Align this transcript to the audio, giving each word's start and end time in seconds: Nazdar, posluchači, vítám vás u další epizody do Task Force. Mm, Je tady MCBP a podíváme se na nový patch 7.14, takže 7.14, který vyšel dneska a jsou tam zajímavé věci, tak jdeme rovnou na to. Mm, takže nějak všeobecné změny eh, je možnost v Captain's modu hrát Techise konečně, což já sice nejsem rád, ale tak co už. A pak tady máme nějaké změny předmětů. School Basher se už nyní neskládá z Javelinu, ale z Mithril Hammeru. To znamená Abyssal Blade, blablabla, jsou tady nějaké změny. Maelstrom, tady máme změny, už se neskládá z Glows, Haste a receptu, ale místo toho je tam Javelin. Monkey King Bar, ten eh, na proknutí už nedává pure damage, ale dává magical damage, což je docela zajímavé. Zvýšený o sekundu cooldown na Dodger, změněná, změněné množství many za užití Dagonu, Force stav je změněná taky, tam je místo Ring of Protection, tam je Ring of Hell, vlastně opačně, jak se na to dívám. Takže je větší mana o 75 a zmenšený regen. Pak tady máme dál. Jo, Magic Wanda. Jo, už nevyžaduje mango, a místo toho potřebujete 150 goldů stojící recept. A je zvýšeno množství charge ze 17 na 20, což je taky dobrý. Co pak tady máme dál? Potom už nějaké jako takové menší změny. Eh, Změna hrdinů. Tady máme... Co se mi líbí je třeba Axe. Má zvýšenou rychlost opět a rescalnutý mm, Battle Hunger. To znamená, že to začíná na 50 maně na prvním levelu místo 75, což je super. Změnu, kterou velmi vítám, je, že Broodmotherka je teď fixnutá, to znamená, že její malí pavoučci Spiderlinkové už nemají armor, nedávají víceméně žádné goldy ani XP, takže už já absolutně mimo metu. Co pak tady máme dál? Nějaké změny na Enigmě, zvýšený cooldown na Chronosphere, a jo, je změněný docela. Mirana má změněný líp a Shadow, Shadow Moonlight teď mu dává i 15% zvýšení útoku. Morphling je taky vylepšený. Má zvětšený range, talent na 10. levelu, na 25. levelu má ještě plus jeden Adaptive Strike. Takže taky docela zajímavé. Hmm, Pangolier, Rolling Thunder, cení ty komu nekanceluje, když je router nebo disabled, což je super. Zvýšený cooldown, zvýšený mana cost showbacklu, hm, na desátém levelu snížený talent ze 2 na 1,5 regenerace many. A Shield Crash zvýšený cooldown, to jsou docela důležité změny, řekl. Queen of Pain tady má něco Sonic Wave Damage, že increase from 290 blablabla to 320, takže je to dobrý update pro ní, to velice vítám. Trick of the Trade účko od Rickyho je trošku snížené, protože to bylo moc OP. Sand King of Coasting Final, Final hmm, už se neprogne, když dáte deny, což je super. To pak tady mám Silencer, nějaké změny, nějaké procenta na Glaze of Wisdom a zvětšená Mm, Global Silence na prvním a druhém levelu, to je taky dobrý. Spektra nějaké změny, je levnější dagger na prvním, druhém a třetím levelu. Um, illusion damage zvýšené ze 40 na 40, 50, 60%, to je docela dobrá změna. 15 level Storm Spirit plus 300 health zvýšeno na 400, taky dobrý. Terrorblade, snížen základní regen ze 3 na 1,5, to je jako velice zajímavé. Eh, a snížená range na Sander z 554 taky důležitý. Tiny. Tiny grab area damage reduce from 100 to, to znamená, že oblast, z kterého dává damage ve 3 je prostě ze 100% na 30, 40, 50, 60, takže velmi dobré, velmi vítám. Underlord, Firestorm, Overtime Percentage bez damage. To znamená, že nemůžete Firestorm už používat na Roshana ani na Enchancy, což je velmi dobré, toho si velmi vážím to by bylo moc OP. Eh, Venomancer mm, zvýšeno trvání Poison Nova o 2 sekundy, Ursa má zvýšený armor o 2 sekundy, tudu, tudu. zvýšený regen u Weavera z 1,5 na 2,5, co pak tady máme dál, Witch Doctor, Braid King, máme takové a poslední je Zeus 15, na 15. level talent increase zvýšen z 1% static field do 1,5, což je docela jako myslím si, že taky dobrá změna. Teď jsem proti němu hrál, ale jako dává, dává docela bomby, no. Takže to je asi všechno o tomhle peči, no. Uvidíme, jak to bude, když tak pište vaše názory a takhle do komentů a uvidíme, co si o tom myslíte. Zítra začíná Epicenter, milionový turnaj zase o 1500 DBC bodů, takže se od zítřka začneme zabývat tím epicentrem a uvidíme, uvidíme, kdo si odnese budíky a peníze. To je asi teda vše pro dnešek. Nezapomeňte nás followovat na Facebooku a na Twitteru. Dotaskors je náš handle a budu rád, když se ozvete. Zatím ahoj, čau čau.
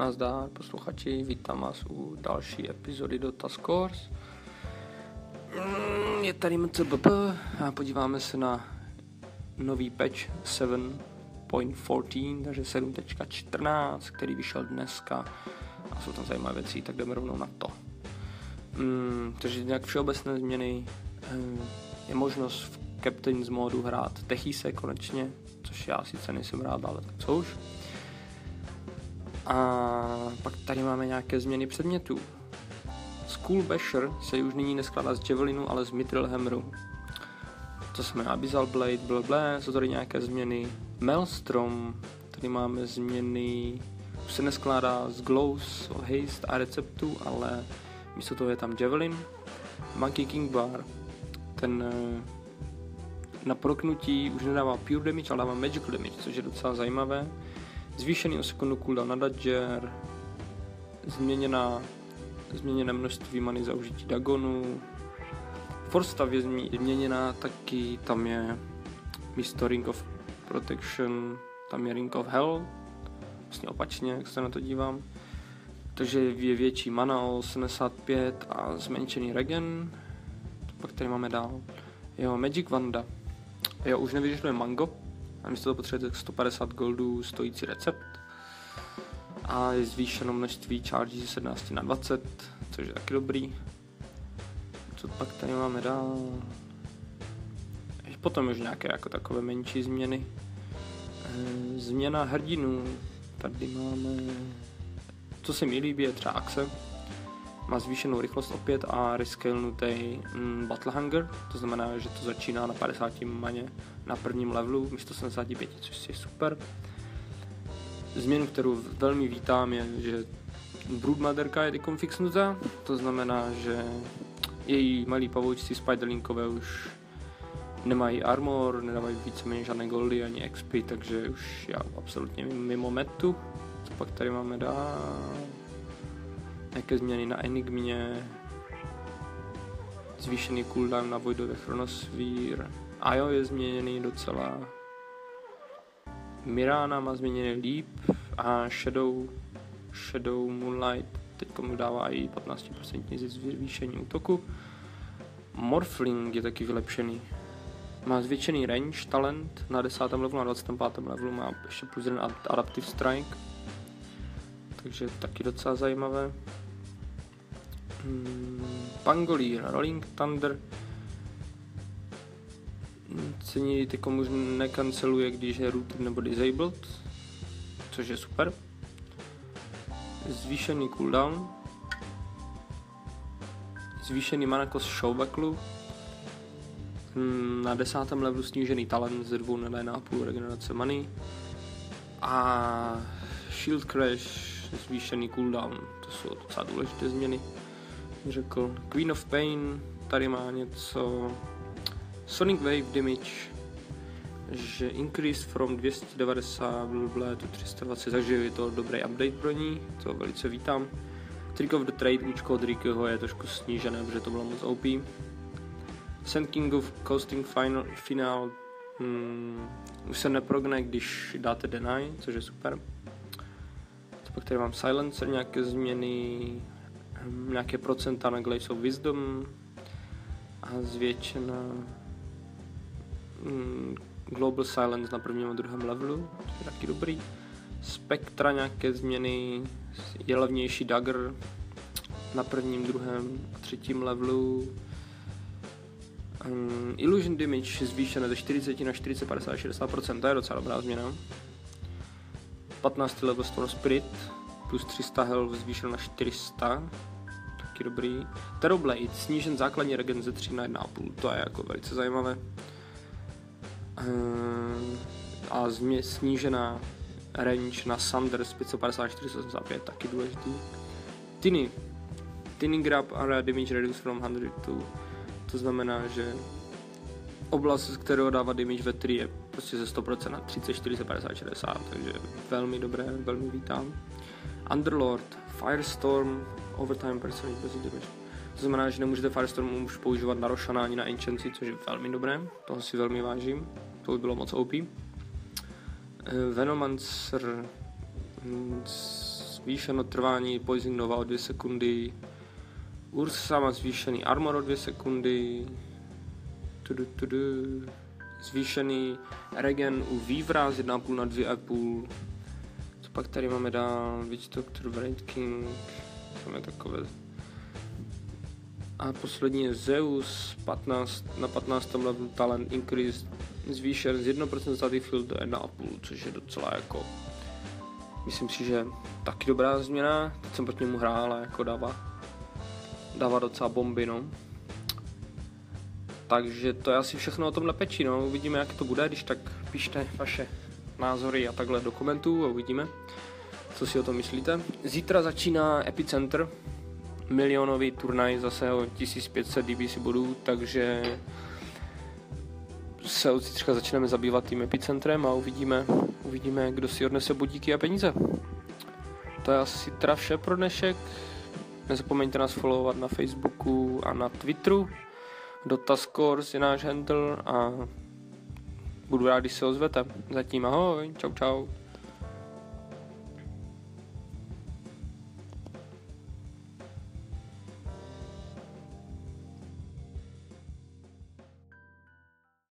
Nazdar, 0.00 0.48
posluchači, 0.48 1.22
vítám 1.22 1.60
vás 1.60 1.84
u 1.90 2.16
další 2.20 2.70
epizody 2.70 3.18
do 3.18 3.32
Task 3.32 3.66
Force. 3.66 4.00
Mm, 5.54 6.24
Je 6.24 6.34
tady 6.34 6.58
MCBP 6.58 7.06
a 7.66 7.72
podíváme 7.74 8.20
se 8.20 8.36
na 8.36 8.68
nový 9.56 9.90
patch 9.90 10.30
7.14, 10.44 12.44
takže 12.44 12.62
7.14, 12.62 14.00
který 14.00 14.34
vyšel 14.34 14.64
dneska 14.64 15.24
a 15.90 16.00
jsou 16.00 16.12
tam 16.12 16.24
zajímavé 16.24 16.54
věci, 16.54 16.82
tak 16.82 16.96
jdeme 16.96 17.14
rovnou 17.14 17.36
na 17.36 17.48
to. 17.58 17.68
Mm, 18.76 19.36
takže 19.40 19.64
nějak 19.64 19.86
všeobecné 19.86 20.36
změny 20.36 20.86
eh, 21.22 21.36
je 22.08 22.14
možnost 22.14 22.62
v 22.62 22.78
Captain's 23.02 23.48
modu 23.48 23.82
hrát 23.82 24.22
Techise 24.22 24.72
konečně, 24.72 25.30
což 25.62 25.88
já 25.88 26.04
sice 26.04 26.32
nejsem 26.32 26.60
rád, 26.60 26.84
ale 26.84 27.00
tak 27.00 27.14
co 27.18 27.36
už. 27.36 27.46
A 29.46 30.32
pak 30.42 30.56
tady 30.56 30.82
máme 30.82 31.06
nějaké 31.06 31.40
změny 31.40 31.66
předmětů. 31.66 32.18
School 33.26 33.62
Basher 33.62 34.10
se 34.22 34.36
už 34.36 34.54
nyní 34.54 34.74
neskládá 34.74 35.14
z 35.14 35.30
Javelinu, 35.30 35.70
ale 35.70 35.84
z 35.84 35.90
Mithril 35.90 36.28
Hammeru. 36.28 36.72
To 37.96 38.02
znamená 38.02 38.32
Abyssal 38.32 38.66
Blade, 38.66 38.96
blablabla, 38.96 39.60
jsou 39.60 39.72
tady 39.72 39.88
nějaké 39.88 40.20
změny. 40.20 40.68
Maelstrom, 41.00 41.94
tady 42.30 42.48
máme 42.48 42.86
změny, 42.86 43.80
už 44.26 44.32
se 44.32 44.42
neskládá 44.42 45.10
z 45.10 45.22
Glows, 45.22 45.90
Haste 45.90 46.46
a 46.48 46.58
receptu, 46.58 47.16
ale 47.24 47.64
místo 48.16 48.34
toho 48.34 48.50
je 48.50 48.56
tam 48.56 48.76
Javelin. 48.80 49.18
Monkey 49.96 50.26
King 50.26 50.50
Bar, 50.50 50.84
ten 51.54 51.84
eh, 51.92 52.22
na 53.44 53.54
proknutí 53.54 54.30
už 54.30 54.42
nedává 54.42 54.76
pure 54.76 55.04
damage, 55.04 55.30
ale 55.30 55.38
dává 55.38 55.54
magical 55.54 55.90
damage, 55.90 56.20
což 56.20 56.36
je 56.36 56.42
docela 56.42 56.74
zajímavé. 56.74 57.28
Zvýšený 57.96 58.38
o 58.38 58.42
sekundu 58.42 58.76
cooldown 58.76 59.08
na 59.08 59.16
Dodger, 59.16 59.92
změněná, 61.06 61.82
změněné 62.52 62.92
množství 62.92 63.40
many 63.40 63.64
za 63.64 63.74
užití 63.74 64.04
Dagonu, 64.06 64.80
Force 65.88 66.10
stav 66.10 66.32
je 66.32 66.42
změněná 66.42 67.32
taky, 67.32 67.98
tam 68.04 68.26
je 68.26 68.58
místo 69.36 69.68
Ring 69.68 69.88
of 69.88 70.04
Protection, 70.48 71.38
tam 71.70 71.86
je 71.86 71.94
Ring 71.94 72.14
of 72.14 72.26
Hell, 72.26 72.66
vlastně 73.44 73.68
opačně, 73.68 74.12
jak 74.12 74.26
se 74.26 74.40
na 74.40 74.48
to 74.48 74.60
dívám. 74.60 75.02
Takže 75.94 76.20
je 76.20 76.56
větší 76.56 76.90
mana 76.90 77.20
o 77.20 77.42
75 77.42 78.46
a 78.50 78.76
zmenšený 78.76 79.32
regen. 79.32 79.90
Pak 80.80 80.92
tady 80.92 81.10
máme 81.10 81.28
dál. 81.28 81.60
Jo, 82.18 82.36
Magic 82.36 82.70
Wanda. 82.70 83.04
Jo, 83.84 83.98
už 83.98 84.12
nevyžaduje 84.12 84.52
mango, 84.52 84.88
a 85.44 85.50
místo 85.50 85.64
toho 85.64 85.74
potřebujete 85.74 86.18
150 86.18 86.74
goldů 86.74 87.22
stojící 87.22 87.66
recept. 87.66 88.20
A 89.44 89.72
je 89.72 89.86
zvýšeno 89.86 90.32
množství 90.32 90.82
charge 90.82 91.20
ze 91.20 91.26
17 91.26 91.70
na 91.70 91.82
20, 91.82 92.44
což 92.70 92.86
je 92.86 92.92
taky 92.92 93.14
dobrý. 93.14 93.54
Co 94.96 95.08
pak 95.08 95.32
tady 95.32 95.52
máme 95.52 95.80
dál? 95.80 96.18
Potom 98.20 98.48
už 98.48 98.58
nějaké 98.58 98.88
jako 98.92 99.08
takové 99.08 99.42
menší 99.42 99.82
změny. 99.82 100.26
Eh, 101.24 101.78
Změna 101.78 102.22
hrdinů. 102.22 102.84
Tady 103.38 103.66
máme... 103.66 104.34
Co 105.42 105.52
se 105.52 105.66
mi 105.66 105.78
líbí 105.78 106.02
je 106.02 106.12
třeba 106.12 106.34
Axe. 106.34 106.70
Má 107.70 107.78
zvýšenou 107.78 108.20
rychlost 108.20 108.50
opět 108.50 108.84
a 108.88 109.16
rescalnutý 109.16 110.20
mm, 110.34 110.66
Battle 110.66 110.92
Hunger. 110.92 111.28
To 111.52 111.58
znamená, 111.58 111.98
že 111.98 112.08
to 112.08 112.24
začíná 112.24 112.66
na 112.66 112.74
50 112.74 113.12
maně 113.22 113.64
na 114.06 114.16
prvním 114.16 114.50
levelu 114.50 114.88
místo 114.90 115.14
75, 115.14 115.70
což 115.80 116.08
je 116.08 116.14
super. 116.14 116.58
Změnu, 118.14 118.46
kterou 118.46 118.78
velmi 118.98 119.28
vítám, 119.28 119.72
je, 119.72 119.86
že 119.98 120.24
Broodmotherka 120.88 121.62
je 121.62 121.70
teď 121.70 121.82
fixnutá, 121.96 122.56
to 122.84 122.96
znamená, 122.96 123.52
že 123.52 123.84
její 124.66 125.06
malí 125.06 125.28
pavoučci 125.28 125.74
Spiderlinkové 125.74 126.48
už 126.48 126.88
nemají 127.84 128.22
armor, 128.22 128.82
nedávají 128.82 129.16
víceméně 129.24 129.64
žádné 129.64 129.88
goldy 129.88 130.24
ani 130.24 130.50
XP, 130.50 130.74
takže 130.86 131.28
už 131.28 131.68
já 131.68 131.78
absolutně 131.96 132.44
mimo 132.44 132.90
metu. 132.90 133.36
Co 133.84 133.92
pak 133.92 134.10
tady 134.10 134.30
máme 134.30 134.58
dál? 134.58 135.59
Nějaké 136.70 136.98
změny 136.98 137.26
na 137.26 137.44
Enigmě, 137.44 138.26
zvýšený 140.18 140.64
cooldown 140.64 141.10
na 141.10 141.20
Chronosphere, 141.54 142.70
a 143.00 143.14
jo, 143.14 143.28
je 143.28 143.44
změněný 143.44 144.00
docela. 144.00 144.58
Mirana 146.44 147.00
má 147.00 147.14
změněný 147.14 147.60
líp 147.60 147.86
a 148.38 148.68
Shadow, 148.68 149.28
Shadow 149.92 150.50
Moonlight 150.50 151.20
teď 151.40 151.58
mu 151.58 151.76
dává 151.76 152.08
i 152.08 152.28
15% 152.28 153.28
zvýšení 153.28 153.96
útoku. 153.96 154.44
Morphling 155.54 156.34
je 156.34 156.42
taky 156.42 156.64
vylepšený. 156.64 157.20
Má 158.06 158.22
zvětšený 158.22 158.66
range, 158.66 159.08
talent 159.08 159.66
na 159.70 159.82
10. 159.82 160.12
levelu, 160.12 160.38
na 160.38 160.44
25. 160.44 161.06
levelu 161.06 161.30
má 161.32 161.52
ještě 161.66 161.86
plus 161.86 162.04
jeden 162.04 162.20
Adaptive 162.46 162.86
Strike. 162.86 163.36
Takže 164.82 165.08
taky 165.18 165.44
docela 165.44 165.74
zajímavé. 165.74 166.32
Hmm, 168.04 168.64
Pangolier, 169.04 169.64
Rolling 169.64 170.06
Thunder, 170.14 170.58
cení 173.44 173.86
ty 173.86 173.98
komu 173.98 174.24
nekanceluje, 174.58 175.30
když 175.30 175.56
je 175.56 175.70
router 175.70 176.00
nebo 176.00 176.20
disabled, 176.20 176.88
což 177.90 178.08
je 178.08 178.16
super. 178.16 178.52
Zvýšený 180.28 180.88
cooldown, 180.88 181.48
zvýšený 184.04 184.46
mana 184.46 184.66
cost 184.66 184.86
showbacklu, 184.86 185.58
hm, 187.14 187.62
na 187.64 187.74
desátém 187.74 188.22
levelu 188.22 188.42
snížený 188.42 188.86
talent 188.86 189.26
ze 189.26 189.38
2 189.38 189.56
na 189.56 189.68
1,5 189.68 190.24
regenerace 190.24 190.74
many. 190.74 191.08
A 192.22 193.00
Shield 193.50 193.84
Crash 193.84 194.50
zvýšený 194.86 195.28
cooldown, 195.28 195.78
to 196.04 196.10
jsou 196.10 196.28
docela 196.28 196.64
důležité 196.64 197.08
změny, 197.08 197.40
řekl. 198.28 198.74
Queen 198.88 199.12
of 199.12 199.24
Pain 199.24 199.82
tady 200.08 200.28
má 200.28 200.50
něco 200.50 201.32
Sonic 202.26 202.60
Wave 202.60 202.82
Damage, 202.94 203.30
že 204.50 204.88
increase 204.88 205.48
from 205.48 205.76
290 205.76 206.86
blablabla 206.88 207.36
to 207.36 207.46
320, 207.46 208.10
takže 208.10 208.34
je 208.34 208.50
to 208.50 208.70
dobrý 208.70 209.04
update 209.04 209.30
pro 209.30 209.50
ní, 209.50 209.80
to 210.02 210.14
velice 210.14 210.48
vítám. 210.48 210.88
Trick 211.54 211.72
of 211.72 211.82
the 211.82 211.92
Trade 211.92 212.18
účko 212.18 212.54
od 212.54 212.64
Rickyho 212.64 213.06
je 213.06 213.18
trošku 213.18 213.46
snížené, 213.46 214.04
protože 214.04 214.20
to 214.20 214.30
bylo 214.30 214.44
moc 214.44 214.62
OP. 214.62 214.84
Sand 216.24 216.50
King 216.50 216.74
of 216.74 216.92
Coasting 217.06 217.46
Final, 217.46 217.84
Final 217.94 218.50
hmm, 218.98 219.68
už 220.08 220.18
se 220.18 220.28
neprogne, 220.28 220.82
když 220.82 221.36
dáte 221.38 221.66
deny, 221.66 222.12
což 222.20 222.34
je 222.34 222.42
super. 222.42 222.78
To 224.26 224.32
pak 224.32 224.44
tady 224.44 224.58
mám 224.58 224.72
Silencer, 224.72 225.28
nějaké 225.28 225.64
změny, 225.64 226.62
nějaké 227.48 227.78
procenta 227.78 228.30
na 228.30 228.40
Glaze 228.40 228.68
of 228.68 228.78
Wisdom 228.78 229.46
a 230.62 230.68
zvětšená 230.80 231.62
Mm, 233.42 233.96
Global 234.26 234.64
Silence 234.64 235.12
na 235.12 235.18
prvním 235.18 235.50
a 235.50 235.52
druhém 235.52 235.80
levelu, 235.88 236.28
to 236.36 236.52
je 236.58 236.64
taky 236.64 236.86
dobrý. 236.86 237.20
Spektra 237.82 238.52
nějaké 238.52 238.92
změny, 238.92 239.62
je 240.26 240.36
levnější 240.36 240.84
dagger 240.84 241.34
na 242.34 242.44
prvním, 242.44 242.86
druhém 242.86 243.48
a 243.54 243.58
třetím 243.58 244.02
levelu. 244.02 244.68
Um, 246.50 246.94
illusion 246.96 247.36
damage 247.36 247.86
zvýšené 247.86 248.28
ze 248.28 248.36
40 248.36 248.80
na 248.80 248.92
40, 248.92 249.28
50, 249.28 249.54
60%, 249.54 250.20
to 250.20 250.26
je 250.26 250.34
docela 250.34 250.60
dobrá 250.60 250.80
změna. 250.80 251.14
15 252.80 253.22
level 253.22 253.44
Storm 253.44 253.68
Spirit 253.68 254.04
plus 254.70 254.84
300 254.84 255.22
health 255.22 255.58
zvýšeno 255.58 255.92
na 255.92 255.98
400, 255.98 256.90
taky 257.80 257.84
dobrý. 257.84 258.26
Terrorblade, 258.58 259.08
snížen 259.14 259.56
základní 259.56 259.96
regen 259.96 260.22
ze 260.22 260.32
3 260.32 260.54
na 260.54 260.66
1,5, 260.66 261.14
to 261.14 261.30
je 261.32 261.38
jako 261.38 261.62
velice 261.62 261.94
zajímavé. 261.94 262.38
Eh, 263.98 264.04
a 265.50 265.66
snížená 266.02 266.80
range 267.34 267.88
na 267.88 267.98
Sander 267.98 268.44
z 268.44 268.52
554 268.52 269.38
taky 269.84 270.08
důležitý. 270.08 270.50
Tiny. 271.40 271.70
Tiny 272.58 272.82
grab 272.82 273.12
area 273.12 273.40
damage 273.40 273.74
reduce 273.74 274.02
from 274.02 274.18
100 274.18 274.50
to, 274.64 274.78
to 275.52 275.58
znamená, 275.58 276.06
že 276.06 276.34
oblast, 277.50 277.90
z 277.90 277.96
kterého 277.96 278.30
dává 278.30 278.52
damage 278.52 278.82
ve 278.82 278.92
3 278.92 279.12
je 279.12 279.28
prostě 279.50 279.76
ze 279.76 279.84
100% 279.84 280.30
na 280.30 280.40
30, 280.40 280.74
40, 280.74 281.04
50, 281.04 281.34
60, 281.34 281.80
takže 281.90 282.12
velmi 282.50 282.78
dobré, 282.78 283.04
velmi 283.24 283.50
vítám. 283.50 283.94
Underlord, 284.72 285.38
Firestorm, 285.46 286.44
Overtime 286.76 287.20
Percentage 287.20 287.60
bez 287.62 287.72
damage. 287.72 288.06
To 288.54 288.60
znamená, 288.60 288.90
že 288.90 289.00
nemůžete 289.00 289.30
Firestorm 289.30 289.84
už 289.84 289.96
používat 289.96 290.38
na 290.38 290.48
Roshana 290.48 290.82
ani 290.82 290.96
na 290.96 291.08
Enchancy, 291.08 291.50
což 291.50 291.68
je 291.68 291.74
velmi 291.86 292.08
dobré, 292.08 292.40
toho 292.66 292.82
si 292.82 292.96
velmi 292.96 293.22
vážím 293.22 293.66
to 294.10 294.12
by 294.12 294.18
bylo 294.18 294.34
moc 294.34 294.52
OP. 294.52 294.72
Eh, 294.74 294.84
Venomancer 296.52 297.64
mm, 298.44 298.82
zvýšeno 298.86 300.04
trvání 300.04 300.58
Poison 300.58 300.96
Nova 300.96 301.16
o 301.16 301.24
2 301.24 301.38
sekundy, 301.38 302.12
Ursa 303.10 303.60
má 303.60 303.70
zvýšený 303.70 304.24
armor 304.24 304.54
o 304.54 304.60
2 304.60 304.76
sekundy, 304.76 305.66
tudu, 306.82 307.04
tudu. 307.04 307.36
zvýšený 308.42 309.18
regen 309.56 310.04
u 310.10 310.18
Weavera 310.18 310.70
z 310.70 310.82
1,5 310.82 311.14
na 311.14 311.26
2,5, 311.26 312.08
co 313.00 313.10
pak 313.10 313.28
tady 313.28 313.48
máme 313.48 313.70
dál, 313.70 314.24
Witch 314.28 314.48
Doctor, 314.54 314.90
Braid 314.90 315.22
King, 315.22 315.68
máme 316.46 316.60
takové 316.60 316.98
a 318.98 319.12
poslední 319.12 319.64
je 319.64 319.74
Zeus 319.74 320.56
15, 320.64 321.24
na 321.38 321.48
15. 321.48 321.94
level 321.94 322.28
talent 322.34 322.72
increase 322.72 323.26
zvýšen 323.70 324.22
z 324.22 324.26
1% 324.26 324.74
static 324.74 325.04
field 325.04 325.26
do 325.26 325.36
1,5, 325.36 325.68
což 326.02 326.24
je 326.24 326.32
docela 326.32 326.70
jako 326.74 327.06
myslím 328.26 328.48
si, 328.48 328.64
že 328.64 328.86
taky 329.24 329.46
dobrá 329.46 329.78
změna. 329.78 330.32
Teď 330.40 330.54
jsem 330.54 330.64
proti 330.64 330.84
němu 330.84 330.98
hrál, 330.98 331.32
ale 331.32 331.40
jako 331.40 331.62
dává, 331.62 331.96
dává 333.14 333.38
docela 333.38 333.68
bomby, 333.68 334.06
no. 334.06 334.24
Takže 336.26 336.72
to 336.72 336.90
je 336.90 336.96
asi 336.96 337.16
všechno 337.16 337.48
o 337.48 337.50
tomhle 337.50 337.72
peči, 337.72 338.04
no. 338.04 338.26
Uvidíme, 338.26 338.58
jak 338.58 338.74
to 338.74 338.84
bude, 338.84 339.08
když 339.08 339.22
tak 339.22 339.38
pište 339.70 340.06
vaše 340.16 340.48
názory 340.98 341.48
a 341.48 341.52
takhle 341.52 341.80
do 341.80 341.90
komentů 341.90 342.44
a 342.44 342.48
uvidíme, 342.48 342.88
co 343.74 343.86
si 343.86 343.98
o 343.98 344.02
tom 344.02 344.16
myslíte. 344.16 344.60
Zítra 344.84 345.22
začíná 345.22 345.88
Epicenter, 345.88 346.48
milionový 347.28 347.90
turnaj 347.90 348.38
zase 348.38 348.72
o 348.72 348.86
1500 348.86 349.66
DBC 349.66 349.98
bodů, 349.98 350.36
takže 350.42 351.02
se 353.06 353.30
od 353.30 353.42
zítřka 353.42 353.74
začneme 353.74 354.08
zabývat 354.08 354.44
tím 354.44 354.62
epicentrem 354.62 355.26
a 355.26 355.32
uvidíme, 355.32 355.84
uvidíme, 356.24 356.72
kdo 356.72 356.88
si 356.88 357.06
odnese 357.06 357.34
budíky 357.34 357.74
a 357.74 357.78
peníze. 357.78 358.14
To 359.44 359.52
je 359.52 359.58
asi 359.58 359.90
teda 359.90 360.14
vše 360.14 360.38
pro 360.38 360.56
dnešek. 360.56 360.96
Nezapomeňte 361.88 362.38
nás 362.38 362.52
followovat 362.52 362.96
na 362.96 363.08
Facebooku 363.08 364.00
a 364.06 364.12
na 364.12 364.28
Twitteru. 364.28 364.88
Dotaskors 365.66 366.54
je 366.54 366.60
náš 366.60 366.84
handle 366.84 367.36
a 367.46 367.72
budu 369.08 369.26
rád, 369.26 369.40
když 369.40 369.52
se 369.52 369.66
ozvete. 369.66 370.04
Zatím 370.30 370.66
ahoj, 370.66 371.14
čau 371.18 371.32
čau. 371.32 371.66